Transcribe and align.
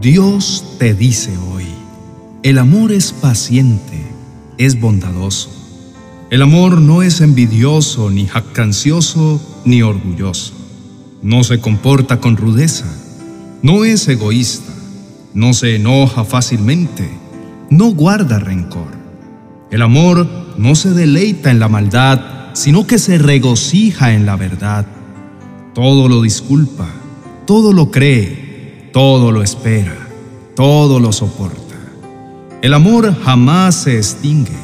Dios 0.00 0.62
te 0.78 0.92
dice 0.92 1.32
hoy, 1.52 1.64
el 2.42 2.58
amor 2.58 2.92
es 2.92 3.12
paciente, 3.12 4.06
es 4.58 4.78
bondadoso. 4.78 5.50
El 6.28 6.42
amor 6.42 6.80
no 6.80 7.02
es 7.02 7.22
envidioso, 7.22 8.10
ni 8.10 8.26
jactancioso, 8.26 9.40
ni 9.64 9.80
orgulloso. 9.82 10.52
No 11.22 11.44
se 11.44 11.60
comporta 11.60 12.20
con 12.20 12.36
rudeza, 12.36 12.84
no 13.62 13.86
es 13.86 14.06
egoísta, 14.06 14.72
no 15.32 15.54
se 15.54 15.76
enoja 15.76 16.24
fácilmente, 16.24 17.08
no 17.70 17.94
guarda 17.94 18.38
rencor. 18.38 18.92
El 19.70 19.80
amor 19.80 20.28
no 20.58 20.74
se 20.74 20.90
deleita 20.90 21.50
en 21.50 21.58
la 21.58 21.68
maldad, 21.68 22.20
sino 22.52 22.86
que 22.86 22.98
se 22.98 23.16
regocija 23.16 24.12
en 24.12 24.26
la 24.26 24.36
verdad. 24.36 24.86
Todo 25.74 26.08
lo 26.08 26.20
disculpa, 26.20 26.86
todo 27.46 27.72
lo 27.72 27.90
cree, 27.90 28.45
todo 28.96 29.30
lo 29.30 29.42
espera, 29.42 29.94
todo 30.54 31.00
lo 31.00 31.12
soporta. 31.12 31.76
El 32.62 32.72
amor 32.72 33.14
jamás 33.24 33.74
se 33.74 33.98
extingue, 33.98 34.56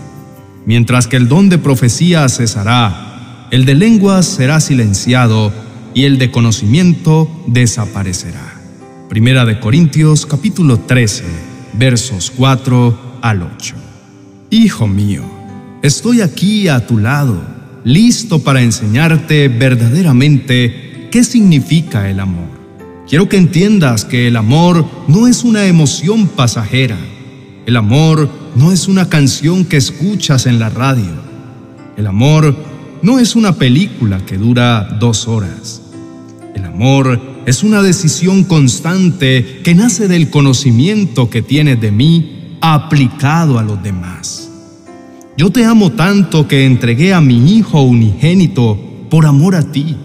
mientras 0.64 1.06
que 1.06 1.18
el 1.18 1.28
don 1.28 1.50
de 1.50 1.58
profecía 1.58 2.27
cesará, 2.30 3.48
el 3.50 3.66
de 3.66 3.74
lenguas 3.74 4.24
será 4.24 4.58
silenciado 4.60 5.52
y 5.92 6.05
el 6.05 6.16
de 6.16 6.30
conocimiento 6.30 7.30
desaparecerá. 7.46 8.55
Primera 9.10 9.45
de 9.45 9.60
Corintios 9.60 10.24
capítulo 10.24 10.78
13, 10.78 11.24
versos 11.74 12.33
4 12.34 13.19
al 13.20 13.42
8. 13.42 13.74
Hijo 14.48 14.88
mío, 14.88 15.24
estoy 15.83 16.22
aquí 16.22 16.69
a 16.69 16.86
tu 16.86 16.96
lado, 16.96 17.38
listo 17.84 18.42
para 18.42 18.62
enseñarte 18.62 19.48
verdaderamente 19.48 21.10
qué 21.12 21.22
significa 21.22 22.08
el 22.08 22.19
amor. 22.19 22.61
Quiero 23.09 23.29
que 23.29 23.37
entiendas 23.37 24.05
que 24.05 24.29
el 24.29 24.37
amor 24.37 24.86
no 25.08 25.27
es 25.27 25.45
una 25.45 25.67
emoción 25.67 26.28
pasajera. 26.28 26.97
El 27.67 27.77
amor 27.77 28.31
no 28.55 28.72
es 28.72 28.89
una 28.89 29.09
canción 29.09 29.64
que 29.64 29.77
escuchas 29.77 30.47
en 30.47 30.59
la 30.59 30.70
radio. 30.70 31.12
El 31.97 32.06
amor 32.06 32.56
no 33.03 33.19
es 33.19 33.36
una 33.36 33.55
película 33.56 34.25
que 34.25 34.39
dura 34.39 34.97
dos 35.00 35.28
horas. 35.28 35.83
El 36.55 36.64
amor 36.64 37.20
es 37.44 37.62
una 37.62 37.83
decisión 37.83 38.44
constante 38.44 39.61
que 39.64 39.75
nace 39.75 40.06
del 40.09 40.31
conocimiento 40.31 41.28
que 41.28 41.42
tienes 41.42 41.81
de 41.81 41.91
mí 41.91 42.56
aplicado 42.61 43.59
a 43.59 43.62
los 43.62 43.83
demás. 43.83 44.48
Yo 45.37 45.50
te 45.50 45.64
amo 45.64 45.92
tanto 45.92 46.47
que 46.47 46.64
entregué 46.64 47.12
a 47.12 47.20
mi 47.20 47.56
Hijo 47.56 47.83
unigénito 47.83 48.78
por 49.11 49.27
amor 49.27 49.56
a 49.56 49.72
ti. 49.72 49.97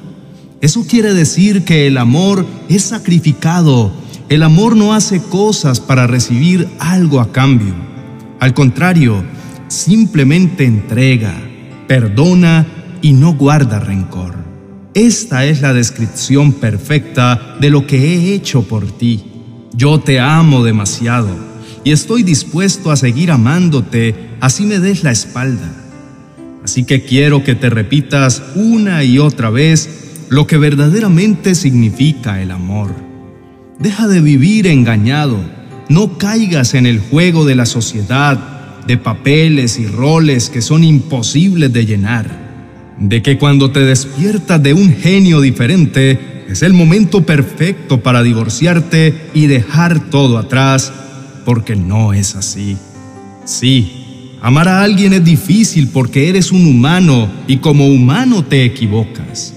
Eso 0.59 0.85
quiere 0.87 1.13
decir 1.13 1.65
que 1.65 1.87
el 1.87 1.97
amor 1.97 2.45
es 2.67 2.83
sacrificado. 2.83 3.91
El 4.29 4.43
amor 4.43 4.75
no 4.75 4.93
hace 4.93 5.21
cosas 5.21 5.79
para 5.79 6.07
recibir 6.07 6.67
algo 6.79 7.21
a 7.21 7.31
cambio. 7.31 7.75
Al 8.39 8.53
contrario, 8.53 9.23
simplemente 9.67 10.65
entrega, 10.65 11.35
perdona 11.87 12.65
y 13.01 13.13
no 13.13 13.35
guarda 13.35 13.79
rencor. 13.79 14.35
Esta 14.93 15.45
es 15.45 15.61
la 15.61 15.73
descripción 15.73 16.53
perfecta 16.53 17.55
de 17.59 17.69
lo 17.69 17.85
que 17.85 18.15
he 18.15 18.33
hecho 18.33 18.63
por 18.63 18.85
ti. 18.97 19.23
Yo 19.73 19.99
te 19.99 20.19
amo 20.19 20.63
demasiado 20.63 21.29
y 21.83 21.91
estoy 21.91 22.23
dispuesto 22.23 22.91
a 22.91 22.95
seguir 22.95 23.29
amándote 23.31 24.27
así 24.39 24.65
me 24.65 24.79
des 24.79 25.03
la 25.03 25.11
espalda. 25.11 25.71
Así 26.63 26.83
que 26.83 27.03
quiero 27.03 27.43
que 27.43 27.55
te 27.55 27.69
repitas 27.69 28.41
una 28.55 29.03
y 29.03 29.19
otra 29.19 29.49
vez 29.49 30.06
lo 30.29 30.47
que 30.47 30.57
verdaderamente 30.57 31.55
significa 31.55 32.41
el 32.41 32.51
amor. 32.51 32.93
Deja 33.79 34.07
de 34.07 34.21
vivir 34.21 34.67
engañado, 34.67 35.37
no 35.89 36.17
caigas 36.17 36.73
en 36.73 36.85
el 36.85 36.99
juego 36.99 37.45
de 37.45 37.55
la 37.55 37.65
sociedad, 37.65 38.83
de 38.85 38.97
papeles 38.97 39.79
y 39.79 39.85
roles 39.85 40.49
que 40.49 40.61
son 40.61 40.83
imposibles 40.83 41.71
de 41.71 41.85
llenar, 41.85 42.95
de 42.99 43.21
que 43.21 43.37
cuando 43.37 43.71
te 43.71 43.81
despiertas 43.81 44.61
de 44.63 44.73
un 44.73 44.93
genio 44.93 45.41
diferente, 45.41 46.45
es 46.49 46.63
el 46.63 46.73
momento 46.73 47.25
perfecto 47.25 48.01
para 48.01 48.23
divorciarte 48.23 49.29
y 49.33 49.47
dejar 49.47 50.09
todo 50.09 50.37
atrás, 50.37 50.91
porque 51.45 51.75
no 51.75 52.13
es 52.13 52.35
así. 52.35 52.77
Sí, 53.45 54.31
amar 54.41 54.67
a 54.67 54.81
alguien 54.81 55.13
es 55.13 55.23
difícil 55.23 55.89
porque 55.89 56.29
eres 56.29 56.51
un 56.51 56.65
humano 56.65 57.29
y 57.47 57.57
como 57.57 57.87
humano 57.87 58.43
te 58.43 58.63
equivocas. 58.63 59.56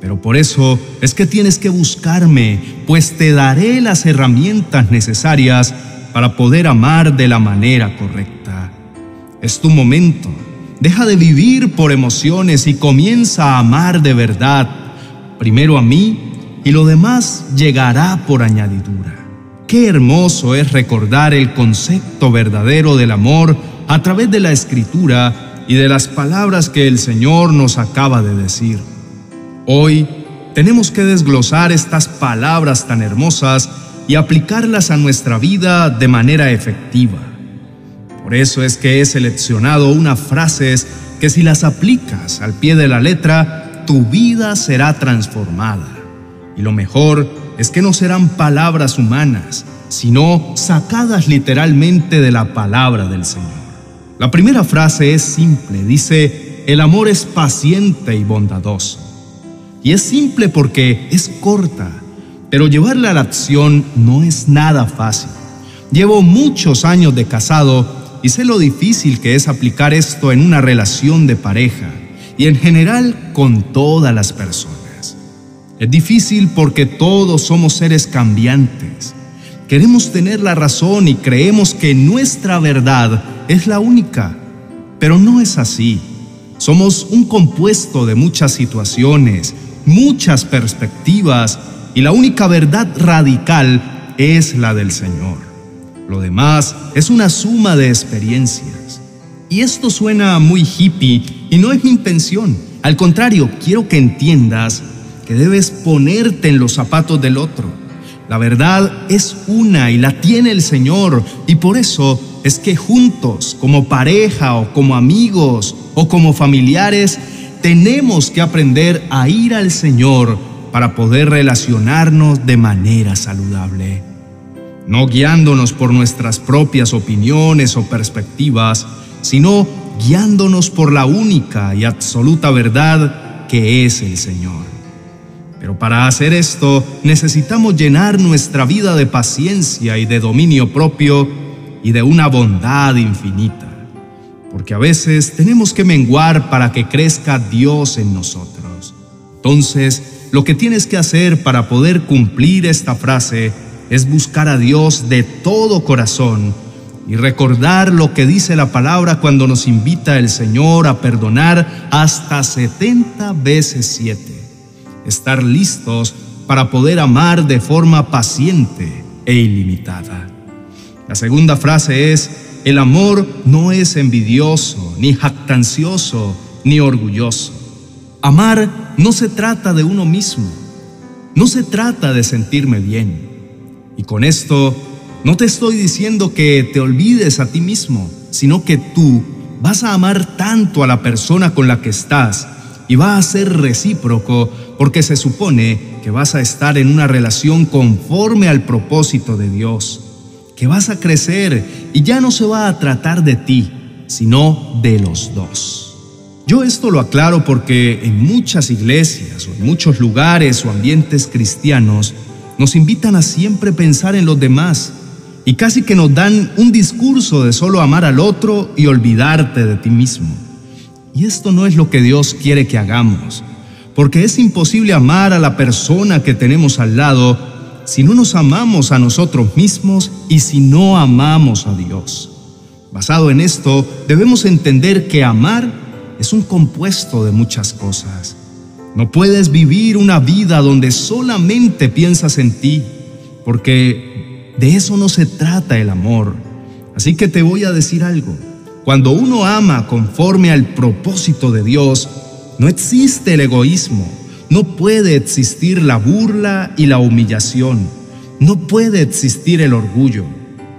Pero 0.00 0.20
por 0.20 0.36
eso 0.36 0.78
es 1.00 1.14
que 1.14 1.26
tienes 1.26 1.58
que 1.58 1.68
buscarme, 1.68 2.60
pues 2.86 3.16
te 3.16 3.32
daré 3.32 3.80
las 3.80 4.06
herramientas 4.06 4.90
necesarias 4.90 5.74
para 6.12 6.36
poder 6.36 6.66
amar 6.66 7.16
de 7.16 7.28
la 7.28 7.38
manera 7.38 7.96
correcta. 7.96 8.72
Es 9.42 9.60
tu 9.60 9.70
momento. 9.70 10.28
Deja 10.80 11.06
de 11.06 11.16
vivir 11.16 11.72
por 11.72 11.90
emociones 11.90 12.66
y 12.66 12.74
comienza 12.74 13.54
a 13.54 13.58
amar 13.58 14.02
de 14.02 14.14
verdad. 14.14 14.68
Primero 15.38 15.76
a 15.76 15.82
mí 15.82 16.60
y 16.64 16.70
lo 16.70 16.86
demás 16.86 17.46
llegará 17.56 18.24
por 18.26 18.42
añadidura. 18.42 19.16
Qué 19.66 19.86
hermoso 19.88 20.54
es 20.54 20.72
recordar 20.72 21.34
el 21.34 21.52
concepto 21.54 22.30
verdadero 22.30 22.96
del 22.96 23.10
amor 23.10 23.56
a 23.86 24.02
través 24.02 24.30
de 24.30 24.40
la 24.40 24.52
escritura 24.52 25.64
y 25.66 25.74
de 25.74 25.88
las 25.88 26.08
palabras 26.08 26.70
que 26.70 26.88
el 26.88 26.98
Señor 26.98 27.52
nos 27.52 27.78
acaba 27.78 28.22
de 28.22 28.34
decir. 28.34 28.78
Hoy 29.70 30.08
tenemos 30.54 30.90
que 30.90 31.04
desglosar 31.04 31.72
estas 31.72 32.08
palabras 32.08 32.86
tan 32.86 33.02
hermosas 33.02 33.68
y 34.08 34.14
aplicarlas 34.14 34.90
a 34.90 34.96
nuestra 34.96 35.36
vida 35.36 35.90
de 35.90 36.08
manera 36.08 36.50
efectiva. 36.50 37.18
Por 38.22 38.34
eso 38.34 38.62
es 38.62 38.78
que 38.78 39.02
he 39.02 39.04
seleccionado 39.04 39.92
unas 39.92 40.18
frases 40.18 40.86
que 41.20 41.28
si 41.28 41.42
las 41.42 41.64
aplicas 41.64 42.40
al 42.40 42.54
pie 42.54 42.76
de 42.76 42.88
la 42.88 42.98
letra, 42.98 43.84
tu 43.86 44.06
vida 44.06 44.56
será 44.56 44.94
transformada. 44.98 45.98
Y 46.56 46.62
lo 46.62 46.72
mejor 46.72 47.28
es 47.58 47.68
que 47.68 47.82
no 47.82 47.92
serán 47.92 48.30
palabras 48.30 48.96
humanas, 48.96 49.66
sino 49.90 50.54
sacadas 50.56 51.28
literalmente 51.28 52.22
de 52.22 52.32
la 52.32 52.54
palabra 52.54 53.04
del 53.06 53.26
Señor. 53.26 53.52
La 54.18 54.30
primera 54.30 54.64
frase 54.64 55.12
es 55.12 55.20
simple, 55.20 55.84
dice, 55.84 56.64
el 56.66 56.80
amor 56.80 57.06
es 57.06 57.26
paciente 57.26 58.16
y 58.16 58.24
bondadoso. 58.24 59.07
Y 59.82 59.92
es 59.92 60.02
simple 60.02 60.48
porque 60.48 61.08
es 61.10 61.28
corta, 61.40 61.90
pero 62.50 62.66
llevarla 62.66 63.10
a 63.10 63.14
la 63.14 63.20
acción 63.20 63.84
no 63.96 64.22
es 64.22 64.48
nada 64.48 64.86
fácil. 64.86 65.30
Llevo 65.92 66.22
muchos 66.22 66.84
años 66.84 67.14
de 67.14 67.26
casado 67.26 68.20
y 68.22 68.28
sé 68.30 68.44
lo 68.44 68.58
difícil 68.58 69.20
que 69.20 69.34
es 69.34 69.48
aplicar 69.48 69.94
esto 69.94 70.32
en 70.32 70.42
una 70.42 70.60
relación 70.60 71.26
de 71.26 71.36
pareja 71.36 71.90
y 72.36 72.46
en 72.46 72.56
general 72.56 73.30
con 73.32 73.62
todas 73.72 74.14
las 74.14 74.32
personas. 74.32 75.16
Es 75.78 75.90
difícil 75.90 76.48
porque 76.48 76.86
todos 76.86 77.42
somos 77.42 77.74
seres 77.74 78.06
cambiantes. 78.06 79.14
Queremos 79.68 80.12
tener 80.12 80.40
la 80.40 80.54
razón 80.54 81.08
y 81.08 81.14
creemos 81.14 81.74
que 81.74 81.94
nuestra 81.94 82.58
verdad 82.58 83.22
es 83.48 83.66
la 83.66 83.78
única, 83.78 84.36
pero 84.98 85.18
no 85.18 85.40
es 85.40 85.58
así. 85.58 86.00
Somos 86.56 87.06
un 87.10 87.26
compuesto 87.26 88.06
de 88.06 88.16
muchas 88.16 88.52
situaciones, 88.52 89.54
muchas 89.88 90.44
perspectivas 90.44 91.58
y 91.94 92.02
la 92.02 92.12
única 92.12 92.46
verdad 92.46 92.88
radical 92.96 94.14
es 94.18 94.56
la 94.56 94.74
del 94.74 94.92
Señor. 94.92 95.38
Lo 96.08 96.20
demás 96.20 96.76
es 96.94 97.10
una 97.10 97.28
suma 97.28 97.74
de 97.74 97.88
experiencias. 97.88 99.00
Y 99.48 99.60
esto 99.60 99.90
suena 99.90 100.38
muy 100.38 100.62
hippie 100.62 101.22
y 101.50 101.58
no 101.58 101.72
es 101.72 101.82
mi 101.82 101.90
intención. 101.90 102.56
Al 102.82 102.96
contrario, 102.96 103.50
quiero 103.64 103.88
que 103.88 103.98
entiendas 103.98 104.82
que 105.26 105.34
debes 105.34 105.70
ponerte 105.70 106.48
en 106.48 106.58
los 106.58 106.74
zapatos 106.74 107.20
del 107.20 107.36
otro. 107.36 107.68
La 108.28 108.38
verdad 108.38 109.06
es 109.08 109.36
una 109.46 109.90
y 109.90 109.96
la 109.96 110.20
tiene 110.20 110.50
el 110.50 110.62
Señor 110.62 111.22
y 111.46 111.56
por 111.56 111.78
eso 111.78 112.20
es 112.44 112.58
que 112.58 112.76
juntos, 112.76 113.56
como 113.58 113.88
pareja 113.88 114.54
o 114.56 114.72
como 114.74 114.96
amigos 114.96 115.74
o 115.94 116.08
como 116.08 116.32
familiares, 116.34 117.18
tenemos 117.60 118.30
que 118.30 118.40
aprender 118.40 119.06
a 119.10 119.28
ir 119.28 119.54
al 119.54 119.70
Señor 119.70 120.38
para 120.72 120.94
poder 120.94 121.30
relacionarnos 121.30 122.46
de 122.46 122.56
manera 122.56 123.16
saludable. 123.16 124.02
No 124.86 125.06
guiándonos 125.06 125.72
por 125.72 125.92
nuestras 125.92 126.38
propias 126.38 126.94
opiniones 126.94 127.76
o 127.76 127.82
perspectivas, 127.88 128.86
sino 129.20 129.66
guiándonos 130.06 130.70
por 130.70 130.92
la 130.92 131.04
única 131.04 131.74
y 131.74 131.84
absoluta 131.84 132.50
verdad 132.50 133.46
que 133.48 133.84
es 133.84 134.02
el 134.02 134.16
Señor. 134.16 134.66
Pero 135.60 135.78
para 135.78 136.06
hacer 136.06 136.32
esto 136.32 136.84
necesitamos 137.02 137.76
llenar 137.76 138.20
nuestra 138.20 138.64
vida 138.64 138.94
de 138.94 139.06
paciencia 139.06 139.98
y 139.98 140.06
de 140.06 140.20
dominio 140.20 140.72
propio 140.72 141.28
y 141.82 141.92
de 141.92 142.02
una 142.02 142.28
bondad 142.28 142.94
infinita 142.96 143.67
porque 144.50 144.74
a 144.74 144.78
veces 144.78 145.32
tenemos 145.32 145.74
que 145.74 145.84
menguar 145.84 146.50
para 146.50 146.72
que 146.72 146.88
crezca 146.88 147.38
Dios 147.38 147.98
en 147.98 148.14
nosotros. 148.14 148.94
Entonces, 149.36 150.28
lo 150.32 150.44
que 150.44 150.54
tienes 150.54 150.86
que 150.86 150.96
hacer 150.96 151.42
para 151.42 151.68
poder 151.68 152.02
cumplir 152.02 152.66
esta 152.66 152.94
frase 152.94 153.52
es 153.90 154.08
buscar 154.08 154.48
a 154.48 154.58
Dios 154.58 155.08
de 155.08 155.22
todo 155.22 155.84
corazón 155.84 156.54
y 157.08 157.16
recordar 157.16 157.92
lo 157.92 158.12
que 158.12 158.26
dice 158.26 158.54
la 158.54 158.70
palabra 158.70 159.20
cuando 159.20 159.46
nos 159.46 159.66
invita 159.66 160.18
el 160.18 160.28
Señor 160.28 160.86
a 160.86 161.00
perdonar 161.00 161.88
hasta 161.90 162.42
70 162.42 163.32
veces 163.32 163.86
7. 163.86 164.20
Estar 165.06 165.42
listos 165.42 166.14
para 166.46 166.70
poder 166.70 167.00
amar 167.00 167.46
de 167.46 167.60
forma 167.60 168.10
paciente 168.10 169.04
e 169.24 169.34
ilimitada. 169.34 170.26
La 171.08 171.14
segunda 171.14 171.56
frase 171.56 172.12
es, 172.12 172.47
el 172.68 172.78
amor 172.78 173.26
no 173.46 173.72
es 173.72 173.96
envidioso, 173.96 174.94
ni 174.98 175.14
jactancioso, 175.14 176.36
ni 176.64 176.80
orgulloso. 176.80 177.52
Amar 178.20 178.94
no 178.98 179.12
se 179.12 179.30
trata 179.30 179.72
de 179.72 179.84
uno 179.84 180.04
mismo, 180.04 180.50
no 181.34 181.46
se 181.46 181.62
trata 181.62 182.12
de 182.12 182.22
sentirme 182.22 182.80
bien. 182.80 183.26
Y 183.96 184.02
con 184.02 184.22
esto 184.22 184.76
no 185.24 185.36
te 185.36 185.46
estoy 185.46 185.76
diciendo 185.76 186.34
que 186.34 186.68
te 186.70 186.80
olvides 186.80 187.40
a 187.40 187.46
ti 187.46 187.62
mismo, 187.62 188.10
sino 188.30 188.62
que 188.64 188.76
tú 188.76 189.22
vas 189.62 189.82
a 189.82 189.94
amar 189.94 190.36
tanto 190.36 190.84
a 190.84 190.86
la 190.86 191.02
persona 191.02 191.54
con 191.54 191.68
la 191.68 191.80
que 191.80 191.88
estás 191.88 192.48
y 192.86 192.96
va 192.96 193.16
a 193.16 193.22
ser 193.22 193.60
recíproco 193.60 194.50
porque 194.76 195.02
se 195.02 195.16
supone 195.16 195.98
que 196.02 196.10
vas 196.10 196.34
a 196.34 196.42
estar 196.42 196.76
en 196.76 196.88
una 196.88 197.06
relación 197.06 197.64
conforme 197.64 198.48
al 198.48 198.64
propósito 198.64 199.36
de 199.38 199.48
Dios, 199.48 200.07
que 200.58 200.66
vas 200.66 200.88
a 200.88 200.98
crecer 200.98 201.64
y 201.92 202.02
ya 202.02 202.20
no 202.20 202.32
se 202.32 202.44
va 202.44 202.66
a 202.66 202.78
tratar 202.80 203.22
de 203.22 203.36
ti, 203.36 203.70
sino 204.08 204.80
de 204.82 204.98
los 204.98 205.32
dos. 205.32 205.94
Yo 206.48 206.64
esto 206.64 206.90
lo 206.90 206.98
aclaro 206.98 207.44
porque 207.44 208.00
en 208.02 208.24
muchas 208.24 208.70
iglesias 208.70 209.46
o 209.46 209.54
en 209.54 209.64
muchos 209.64 210.00
lugares 210.00 210.64
o 210.64 210.70
ambientes 210.70 211.28
cristianos 211.32 212.12
nos 212.58 212.74
invitan 212.74 213.14
a 213.14 213.22
siempre 213.22 213.72
pensar 213.72 214.16
en 214.16 214.26
los 214.26 214.40
demás 214.40 214.92
y 215.44 215.54
casi 215.54 215.82
que 215.82 215.94
nos 215.94 216.12
dan 216.12 216.50
un 216.56 216.72
discurso 216.72 217.44
de 217.44 217.52
solo 217.52 217.80
amar 217.80 218.04
al 218.04 218.18
otro 218.18 218.72
y 218.76 218.86
olvidarte 218.86 219.64
de 219.64 219.76
ti 219.76 219.90
mismo. 219.90 220.34
Y 221.14 221.26
esto 221.26 221.52
no 221.52 221.66
es 221.66 221.76
lo 221.76 221.88
que 221.88 222.02
Dios 222.02 222.34
quiere 222.34 222.66
que 222.66 222.78
hagamos, 222.78 223.44
porque 223.94 224.24
es 224.24 224.38
imposible 224.40 224.92
amar 224.92 225.32
a 225.32 225.38
la 225.38 225.56
persona 225.56 226.24
que 226.24 226.34
tenemos 226.34 226.80
al 226.80 226.96
lado 226.96 227.57
si 227.88 228.02
no 228.02 228.12
nos 228.12 228.34
amamos 228.34 228.92
a 228.92 228.98
nosotros 228.98 229.56
mismos 229.56 230.10
y 230.28 230.40
si 230.40 230.60
no 230.60 230.98
amamos 230.98 231.66
a 231.66 231.74
Dios. 231.74 232.28
Basado 232.92 233.30
en 233.30 233.40
esto, 233.40 233.86
debemos 234.06 234.44
entender 234.44 235.08
que 235.08 235.24
amar 235.24 235.72
es 236.20 236.34
un 236.34 236.42
compuesto 236.42 237.24
de 237.24 237.30
muchas 237.30 237.72
cosas. 237.72 238.36
No 238.94 239.10
puedes 239.10 239.50
vivir 239.50 239.96
una 239.96 240.20
vida 240.20 240.58
donde 240.58 240.90
solamente 240.90 241.88
piensas 241.88 242.36
en 242.36 242.60
ti, 242.60 242.82
porque 243.42 244.52
de 244.58 244.76
eso 244.76 244.98
no 244.98 245.08
se 245.08 245.24
trata 245.24 245.78
el 245.78 245.88
amor. 245.88 246.34
Así 246.94 247.14
que 247.14 247.26
te 247.26 247.40
voy 247.40 247.64
a 247.64 247.72
decir 247.72 248.04
algo. 248.04 248.36
Cuando 248.84 249.12
uno 249.12 249.46
ama 249.46 249.86
conforme 249.86 250.50
al 250.50 250.74
propósito 250.74 251.50
de 251.50 251.62
Dios, 251.62 252.06
no 252.58 252.68
existe 252.68 253.32
el 253.32 253.40
egoísmo, 253.40 254.06
no 254.50 254.64
puede 254.64 255.16
existir 255.16 255.82
la 255.82 255.96
burla 255.96 256.72
y 256.76 256.86
la 256.86 256.98
humillación, 256.98 257.88
no 258.40 258.56
puede 258.56 259.02
existir 259.02 259.60
el 259.60 259.74
orgullo. 259.74 260.24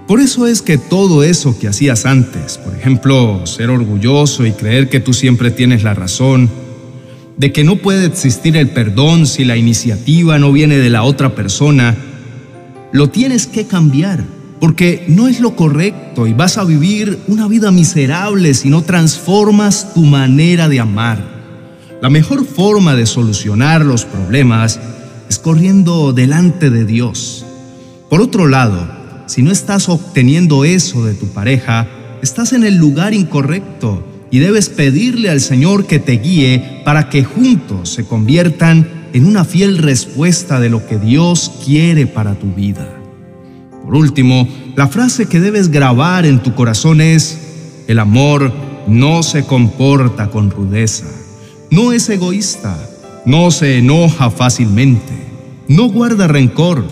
Por 0.08 0.20
eso 0.20 0.48
es 0.48 0.60
que 0.60 0.76
todo 0.76 1.22
eso 1.22 1.56
que 1.58 1.68
hacías 1.68 2.04
antes, 2.04 2.58
por 2.58 2.74
ejemplo, 2.74 3.46
ser 3.46 3.70
orgulloso 3.70 4.44
y 4.44 4.52
creer 4.52 4.88
que 4.88 4.98
tú 4.98 5.12
siempre 5.12 5.52
tienes 5.52 5.84
la 5.84 5.94
razón, 5.94 6.50
de 7.36 7.52
que 7.52 7.62
no 7.62 7.76
puede 7.76 8.06
existir 8.06 8.56
el 8.56 8.70
perdón 8.70 9.26
si 9.26 9.44
la 9.44 9.56
iniciativa 9.56 10.38
no 10.38 10.52
viene 10.52 10.78
de 10.78 10.90
la 10.90 11.04
otra 11.04 11.36
persona, 11.36 11.96
lo 12.92 13.08
tienes 13.08 13.46
que 13.46 13.66
cambiar, 13.66 14.24
porque 14.58 15.04
no 15.06 15.28
es 15.28 15.38
lo 15.38 15.54
correcto 15.54 16.26
y 16.26 16.32
vas 16.32 16.58
a 16.58 16.64
vivir 16.64 17.20
una 17.28 17.46
vida 17.46 17.70
miserable 17.70 18.52
si 18.54 18.68
no 18.68 18.82
transformas 18.82 19.94
tu 19.94 20.02
manera 20.02 20.68
de 20.68 20.80
amar. 20.80 21.39
La 22.02 22.08
mejor 22.08 22.46
forma 22.46 22.96
de 22.96 23.04
solucionar 23.04 23.84
los 23.84 24.06
problemas 24.06 24.80
es 25.28 25.38
corriendo 25.38 26.14
delante 26.14 26.70
de 26.70 26.86
Dios. 26.86 27.44
Por 28.08 28.22
otro 28.22 28.48
lado, 28.48 28.88
si 29.26 29.42
no 29.42 29.52
estás 29.52 29.90
obteniendo 29.90 30.64
eso 30.64 31.04
de 31.04 31.12
tu 31.12 31.26
pareja, 31.26 31.86
estás 32.22 32.54
en 32.54 32.64
el 32.64 32.76
lugar 32.76 33.12
incorrecto 33.12 34.02
y 34.30 34.38
debes 34.38 34.70
pedirle 34.70 35.28
al 35.28 35.42
Señor 35.42 35.86
que 35.86 35.98
te 35.98 36.12
guíe 36.12 36.82
para 36.86 37.10
que 37.10 37.22
juntos 37.22 37.90
se 37.90 38.06
conviertan 38.06 38.88
en 39.12 39.26
una 39.26 39.44
fiel 39.44 39.76
respuesta 39.76 40.58
de 40.58 40.70
lo 40.70 40.86
que 40.86 40.98
Dios 40.98 41.52
quiere 41.66 42.06
para 42.06 42.34
tu 42.34 42.54
vida. 42.54 42.88
Por 43.84 43.94
último, 43.94 44.48
la 44.74 44.88
frase 44.88 45.26
que 45.26 45.38
debes 45.38 45.70
grabar 45.70 46.24
en 46.24 46.42
tu 46.42 46.54
corazón 46.54 47.02
es, 47.02 47.84
el 47.88 47.98
amor 47.98 48.52
no 48.86 49.22
se 49.22 49.44
comporta 49.44 50.30
con 50.30 50.50
rudeza, 50.50 51.06
no 51.70 51.92
es 51.92 52.08
egoísta, 52.08 52.76
no 53.24 53.50
se 53.50 53.78
enoja 53.78 54.30
fácilmente, 54.30 55.12
no 55.68 55.88
guarda 55.88 56.26
rencor, 56.26 56.84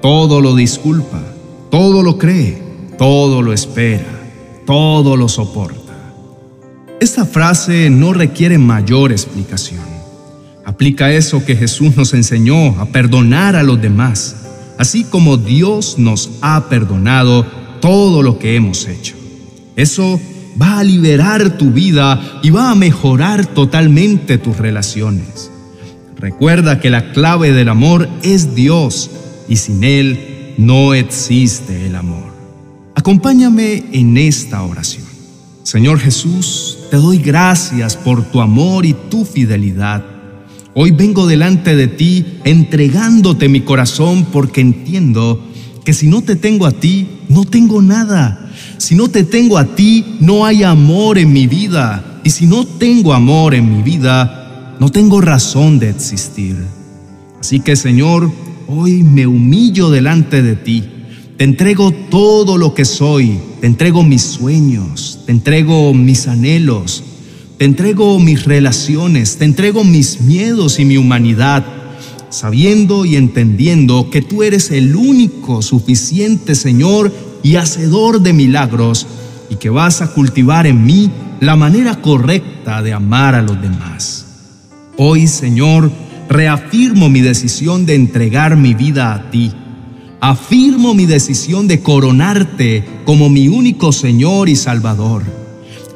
todo 0.00 0.40
lo 0.40 0.54
disculpa, 0.54 1.20
todo 1.70 2.02
lo 2.02 2.18
cree, 2.18 2.62
todo 2.98 3.42
lo 3.42 3.52
espera, 3.52 4.06
todo 4.64 5.16
lo 5.16 5.28
soporta. 5.28 5.80
Esta 7.00 7.26
frase 7.26 7.90
no 7.90 8.12
requiere 8.12 8.58
mayor 8.58 9.10
explicación. 9.10 9.82
Aplica 10.64 11.12
eso 11.12 11.44
que 11.44 11.56
Jesús 11.56 11.96
nos 11.96 12.14
enseñó, 12.14 12.80
a 12.80 12.86
perdonar 12.86 13.56
a 13.56 13.64
los 13.64 13.82
demás, 13.82 14.36
así 14.78 15.02
como 15.02 15.36
Dios 15.36 15.98
nos 15.98 16.30
ha 16.40 16.68
perdonado 16.68 17.44
todo 17.80 18.22
lo 18.22 18.38
que 18.38 18.54
hemos 18.54 18.86
hecho. 18.86 19.16
Eso 19.74 20.20
va 20.60 20.78
a 20.78 20.84
liberar 20.84 21.56
tu 21.56 21.70
vida 21.70 22.40
y 22.42 22.50
va 22.50 22.70
a 22.70 22.74
mejorar 22.74 23.46
totalmente 23.46 24.38
tus 24.38 24.56
relaciones. 24.56 25.50
Recuerda 26.16 26.80
que 26.80 26.90
la 26.90 27.12
clave 27.12 27.52
del 27.52 27.68
amor 27.68 28.08
es 28.22 28.54
Dios 28.54 29.10
y 29.48 29.56
sin 29.56 29.82
Él 29.84 30.54
no 30.58 30.94
existe 30.94 31.86
el 31.86 31.96
amor. 31.96 32.32
Acompáñame 32.94 33.84
en 33.92 34.16
esta 34.16 34.62
oración. 34.62 35.04
Señor 35.62 35.98
Jesús, 35.98 36.78
te 36.90 36.96
doy 36.96 37.18
gracias 37.18 37.96
por 37.96 38.24
tu 38.24 38.40
amor 38.40 38.84
y 38.84 38.94
tu 39.10 39.24
fidelidad. 39.24 40.04
Hoy 40.74 40.90
vengo 40.90 41.26
delante 41.26 41.76
de 41.76 41.88
ti 41.88 42.24
entregándote 42.44 43.48
mi 43.48 43.60
corazón 43.60 44.26
porque 44.32 44.60
entiendo 44.60 45.42
que 45.84 45.92
si 45.92 46.06
no 46.06 46.22
te 46.22 46.36
tengo 46.36 46.66
a 46.66 46.72
ti, 46.72 47.08
no 47.28 47.44
tengo 47.44 47.82
nada. 47.82 48.51
Si 48.82 48.96
no 48.96 49.06
te 49.08 49.22
tengo 49.22 49.58
a 49.58 49.76
ti, 49.76 50.16
no 50.18 50.44
hay 50.44 50.64
amor 50.64 51.16
en 51.16 51.32
mi 51.32 51.46
vida. 51.46 52.20
Y 52.24 52.30
si 52.30 52.46
no 52.46 52.66
tengo 52.66 53.12
amor 53.12 53.54
en 53.54 53.72
mi 53.72 53.80
vida, 53.80 54.74
no 54.80 54.88
tengo 54.90 55.20
razón 55.20 55.78
de 55.78 55.90
existir. 55.90 56.56
Así 57.38 57.60
que 57.60 57.76
Señor, 57.76 58.28
hoy 58.66 59.04
me 59.04 59.24
humillo 59.24 59.88
delante 59.88 60.42
de 60.42 60.56
ti. 60.56 60.82
Te 61.36 61.44
entrego 61.44 61.92
todo 61.92 62.58
lo 62.58 62.74
que 62.74 62.84
soy. 62.84 63.38
Te 63.60 63.68
entrego 63.68 64.02
mis 64.02 64.22
sueños. 64.22 65.20
Te 65.26 65.30
entrego 65.30 65.94
mis 65.94 66.26
anhelos 66.26 67.04
te 67.58 67.66
entrego 67.66 68.18
mis 68.18 68.44
relaciones, 68.44 69.36
te 69.36 69.44
entrego 69.44 69.84
mis 69.84 70.20
miedos 70.22 70.80
y 70.80 70.84
mi 70.84 70.96
humanidad, 70.96 71.64
sabiendo 72.28 73.04
y 73.04 73.14
entendiendo 73.14 74.10
que 74.10 74.20
tú 74.20 74.42
eres 74.42 74.72
el 74.72 74.96
único 74.96 75.62
suficiente 75.62 76.56
Señor 76.56 77.12
y 77.42 77.56
hacedor 77.56 78.20
de 78.20 78.32
milagros 78.32 79.06
y 79.50 79.56
que 79.56 79.70
vas 79.70 80.02
a 80.02 80.12
cultivar 80.12 80.66
en 80.66 80.84
mí 80.84 81.10
la 81.40 81.56
manera 81.56 81.96
correcta 81.96 82.82
de 82.82 82.92
amar 82.92 83.34
a 83.34 83.42
los 83.42 83.60
demás. 83.60 84.26
Hoy, 84.96 85.26
Señor, 85.26 85.90
reafirmo 86.28 87.08
mi 87.08 87.20
decisión 87.20 87.84
de 87.84 87.94
entregar 87.94 88.56
mi 88.56 88.74
vida 88.74 89.12
a 89.12 89.30
ti. 89.30 89.52
Afirmo 90.20 90.94
mi 90.94 91.06
decisión 91.06 91.66
de 91.66 91.80
coronarte 91.80 92.84
como 93.04 93.28
mi 93.28 93.48
único 93.48 93.92
Señor 93.92 94.48
y 94.48 94.56
Salvador. 94.56 95.24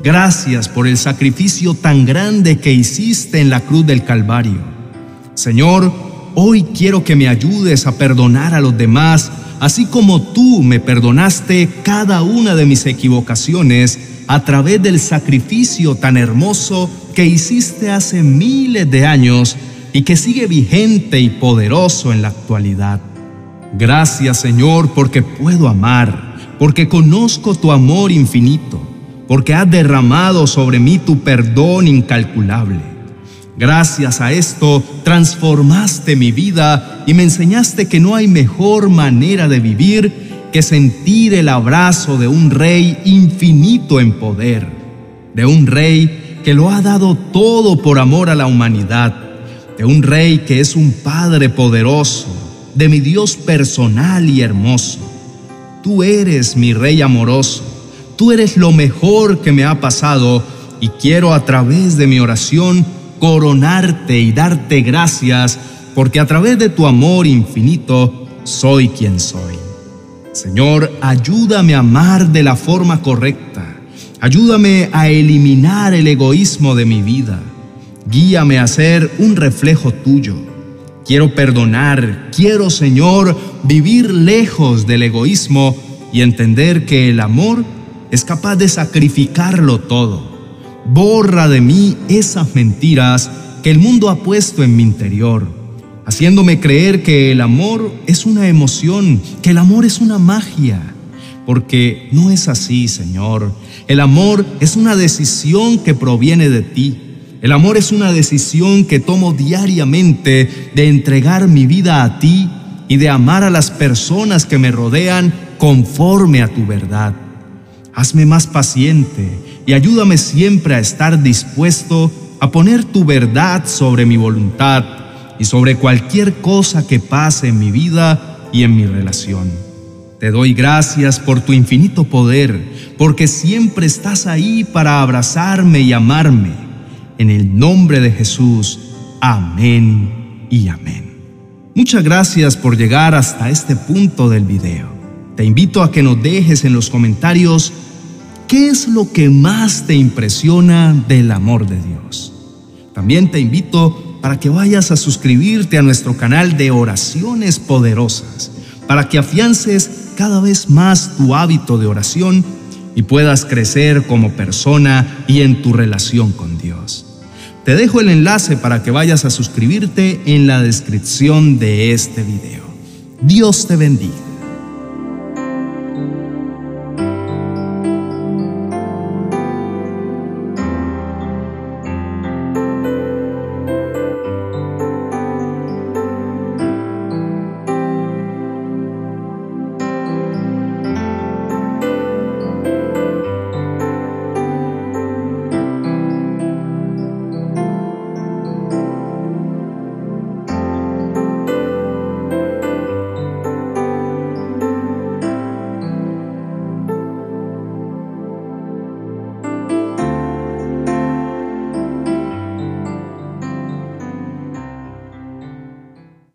Gracias 0.03 0.69
por 0.69 0.87
el 0.87 0.97
sacrificio 0.97 1.75
tan 1.75 2.05
grande 2.05 2.59
que 2.59 2.73
hiciste 2.73 3.41
en 3.41 3.51
la 3.51 3.61
cruz 3.61 3.87
del 3.87 4.05
Calvario. 4.05 4.61
Señor, 5.35 5.93
hoy 6.35 6.63
quiero 6.63 7.05
que 7.05 7.17
me 7.17 7.29
ayudes 7.29 7.87
a 7.87 7.99
perdonar 7.99 8.55
a 8.55 8.61
los 8.61 8.77
demás, 8.77 9.31
así 9.61 9.87
como 9.87 10.23
tú 10.23 10.63
me 10.63 10.81
perdonaste 10.81 11.69
cada 11.83 12.23
una 12.23 12.55
de 12.55 12.67
mis 12.67 12.87
equivocaciones 12.87 13.99
a 14.27 14.45
través 14.45 14.83
del 14.83 14.99
sacrificio 14.99 15.95
tan 15.95 16.17
hermoso 16.17 16.91
que 17.15 17.27
hiciste 17.27 17.91
hace 17.91 18.23
miles 18.23 18.91
de 18.91 19.07
años 19.07 19.57
y 19.93 20.03
que 20.03 20.17
sigue 20.17 20.47
vigente 20.47 21.21
y 21.21 21.31
poderoso 21.31 22.13
en 22.13 22.23
la 22.23 22.29
actualidad. 22.29 23.01
Gracias 23.79 24.41
Señor 24.41 24.91
porque 24.95 25.23
puedo 25.23 25.69
amar, 25.69 26.37
porque 26.59 26.89
conozco 26.89 27.55
tu 27.55 27.73
amor 27.73 28.13
infinito 28.13 28.81
porque 29.29 29.55
has 29.55 29.71
derramado 29.71 30.47
sobre 30.47 30.79
mí 30.79 30.99
tu 30.99 31.21
perdón 31.21 31.89
incalculable. 31.89 32.96
Gracias 33.59 34.21
a 34.21 34.33
esto 34.33 34.85
transformaste 35.03 36.15
mi 36.15 36.31
vida 36.31 37.05
y 37.07 37.15
me 37.15 37.23
enseñaste 37.23 37.89
que 37.89 38.01
no 38.01 38.15
hay 38.15 38.29
mejor 38.29 38.91
manera 38.91 39.49
de 39.49 39.61
vivir 39.61 40.49
que 40.53 40.61
sentir 40.61 41.33
el 41.33 41.49
abrazo 41.49 42.19
de 42.19 42.29
un 42.29 42.51
rey 42.51 42.99
infinito 43.07 43.99
en 43.99 44.13
poder, 44.13 44.67
de 45.35 45.47
un 45.47 45.67
rey 45.67 46.41
que 46.45 46.53
lo 46.53 46.71
ha 46.71 46.83
dado 46.83 47.17
todo 47.17 47.81
por 47.81 47.99
amor 47.99 48.29
a 48.29 48.35
la 48.35 48.47
humanidad, 48.47 49.15
de 49.79 49.87
un 49.87 50.03
rey 50.03 50.41
que 50.41 50.61
es 50.61 50.77
un 50.77 50.93
Padre 50.93 51.49
poderoso, 51.49 52.27
de 52.75 52.91
mi 52.91 53.01
Dios 53.01 53.37
personal 53.37 54.29
y 54.29 54.43
hermoso. 54.43 54.99
Tú 55.83 56.03
eres 56.03 56.57
mi 56.57 56.75
Rey 56.75 57.01
amoroso, 57.01 57.65
tú 58.17 58.33
eres 58.33 58.59
lo 58.59 58.71
mejor 58.71 59.41
que 59.41 59.53
me 59.53 59.65
ha 59.65 59.81
pasado 59.81 60.45
y 60.81 60.89
quiero 60.89 61.33
a 61.33 61.45
través 61.45 61.97
de 61.97 62.07
mi 62.07 62.21
oración 62.21 62.85
coronarte 63.19 64.19
y 64.19 64.33
darte 64.33 64.83
gracias, 64.83 65.59
porque 65.95 66.21
a 66.21 66.27
través 66.27 66.59
de 66.59 66.69
tu 66.69 66.87
amor 66.87 67.27
infinito 67.27 68.27
soy 68.45 68.89
quien 68.89 69.19
soy. 69.19 69.55
Señor, 70.33 70.93
ayúdame 71.01 71.75
a 71.75 71.79
amar 71.79 72.29
de 72.29 72.43
la 72.43 72.57
forma 72.57 73.01
correcta. 73.01 73.77
Ayúdame 74.21 74.91
a 74.93 75.09
eliminar 75.09 75.95
el 75.95 76.07
egoísmo 76.07 76.75
de 76.75 76.85
mi 76.85 77.03
vida. 77.03 77.41
Guíame 78.11 78.59
a 78.59 78.67
ser 78.67 79.11
un 79.19 79.37
reflejo 79.37 79.93
tuyo. 79.93 80.37
Quiero 81.07 81.35
perdonar, 81.35 82.31
quiero, 82.35 82.69
Señor, 82.69 83.37
vivir 83.63 84.11
lejos 84.11 84.87
del 84.87 85.05
egoísmo 85.05 85.77
y 86.13 86.21
entender 86.21 86.85
que 86.85 87.09
el 87.09 87.21
amor 87.21 87.65
es 88.11 88.25
capaz 88.25 88.57
de 88.57 88.69
sacrificarlo 88.69 89.79
todo 89.79 90.36
Borra 90.89 91.49
de 91.49 91.61
mí 91.61 91.97
esas 92.09 92.55
mentiras 92.55 93.31
que 93.63 93.71
el 93.71 93.79
mundo 93.79 94.09
ha 94.09 94.23
puesto 94.23 94.63
en 94.63 94.77
mi 94.77 94.85
interior, 94.85 95.47
haciéndome 96.07 96.61
creer 96.61 97.03
que 97.03 97.33
el 97.33 97.41
amor 97.41 97.93
es 98.07 98.25
una 98.25 98.49
emoción, 98.49 99.21
que 99.43 99.51
el 99.51 99.59
amor 99.59 99.85
es 99.85 100.01
una 100.01 100.19
magia. 100.19 100.81
Porque 101.45 102.09
no 102.11 102.31
es 102.31 102.49
así, 102.49 102.89
Señor. 102.89 103.53
El 103.87 104.01
amor 104.01 104.45
es 104.59 104.75
una 104.75 104.97
decisión 104.97 105.79
que 105.79 105.95
proviene 105.95 106.49
de 106.49 106.63
ti. 106.63 107.01
El 107.41 107.53
amor 107.53 107.77
es 107.77 107.93
una 107.93 108.13
decisión 108.13 108.85
que 108.85 108.99
tomo 108.99 109.33
diariamente 109.33 110.71
de 110.75 110.89
entregar 110.89 111.47
mi 111.47 111.67
vida 111.67 112.03
a 112.03 112.19
ti 112.19 112.49
y 112.89 112.97
de 112.97 113.09
amar 113.09 113.45
a 113.45 113.51
las 113.51 113.71
personas 113.71 114.45
que 114.45 114.59
me 114.59 114.73
rodean 114.73 115.33
conforme 115.59 116.43
a 116.43 116.49
tu 116.49 116.67
verdad. 116.67 117.15
Hazme 117.95 118.27
más 118.27 118.49
paciente 118.49 119.46
y 119.67 119.73
ayúdame 119.73 120.17
siempre 120.17 120.77
a 120.77 120.79
estar 120.79 121.23
dispuesto 121.23 122.11
a 122.41 122.51
poner 122.51 122.85
tu 122.85 123.05
verdad 123.05 123.67
sobre 123.67 124.07
mi 124.07 124.17
voluntad 124.17 124.85
y 125.39 125.45
sobre 125.45 125.77
cualquier 125.77 126.35
cosa 126.35 126.87
que 126.87 127.01
pase 127.01 127.49
en 127.49 127.59
mi 127.59 127.71
vida 127.73 128.39
y 128.53 128.63
en 128.63 128.77
mi 128.77 128.87
relación. 128.87 129.51
Te 130.21 130.31
doy 130.31 130.55
gracias 130.55 131.21
por 131.21 131.41
tu 131.41 131.53
infinito 131.53 132.05
poder, 132.05 132.95
porque 132.97 133.27
siempre 133.27 133.87
estás 133.87 134.27
ahí 134.27 134.65
para 134.65 135.03
abrazarme 135.03 135.81
y 135.81 135.93
amarme. 135.93 136.53
En 137.19 137.31
el 137.31 137.59
nombre 137.59 138.01
de 138.01 138.13
Jesús, 138.13 138.79
amén 139.21 140.47
y 140.49 140.69
amén. 140.69 141.17
Muchas 141.75 142.03
gracias 142.03 142.57
por 142.57 142.77
llegar 142.77 143.15
hasta 143.15 143.51
este 143.51 143.77
punto 143.77 144.31
del 144.31 144.45
video. 144.45 144.89
Te 145.37 145.45
invito 145.45 145.83
a 145.83 145.93
que 145.93 146.03
nos 146.03 146.23
dejes 146.23 146.65
en 146.65 146.73
los 146.73 146.89
comentarios 146.89 147.73
¿Qué 148.49 148.69
es 148.69 148.87
lo 148.87 149.13
que 149.13 149.29
más 149.29 149.89
te 149.89 149.95
impresiona 149.97 150.95
del 151.09 151.33
amor 151.33 151.67
de 151.67 151.81
Dios? 151.83 152.33
También 152.95 153.31
te 153.33 153.41
invito 153.41 154.19
para 154.23 154.39
que 154.39 154.49
vayas 154.49 154.93
a 154.93 154.97
suscribirte 154.97 155.79
a 155.79 155.83
nuestro 155.83 156.17
canal 156.17 156.57
de 156.57 156.71
oraciones 156.71 157.59
poderosas, 157.59 158.53
para 158.87 159.09
que 159.09 159.19
afiances 159.19 160.13
cada 160.17 160.41
vez 160.41 160.71
más 160.71 161.17
tu 161.17 161.35
hábito 161.35 161.77
de 161.77 161.87
oración 161.87 162.45
y 162.95 163.03
puedas 163.03 163.45
crecer 163.45 164.07
como 164.07 164.31
persona 164.31 165.25
y 165.27 165.41
en 165.41 165.61
tu 165.61 165.73
relación 165.73 166.31
con 166.31 166.57
Dios. 166.57 167.05
Te 167.65 167.75
dejo 167.75 168.01
el 168.01 168.09
enlace 168.09 168.57
para 168.57 168.85
que 168.85 168.93
vayas 168.93 169.25
a 169.25 169.31
suscribirte 169.31 170.21
en 170.25 170.47
la 170.47 170.63
descripción 170.63 171.59
de 171.59 171.93
este 171.93 172.23
video. 172.23 172.63
Dios 173.23 173.67
te 173.67 173.75
bendiga. 173.75 174.26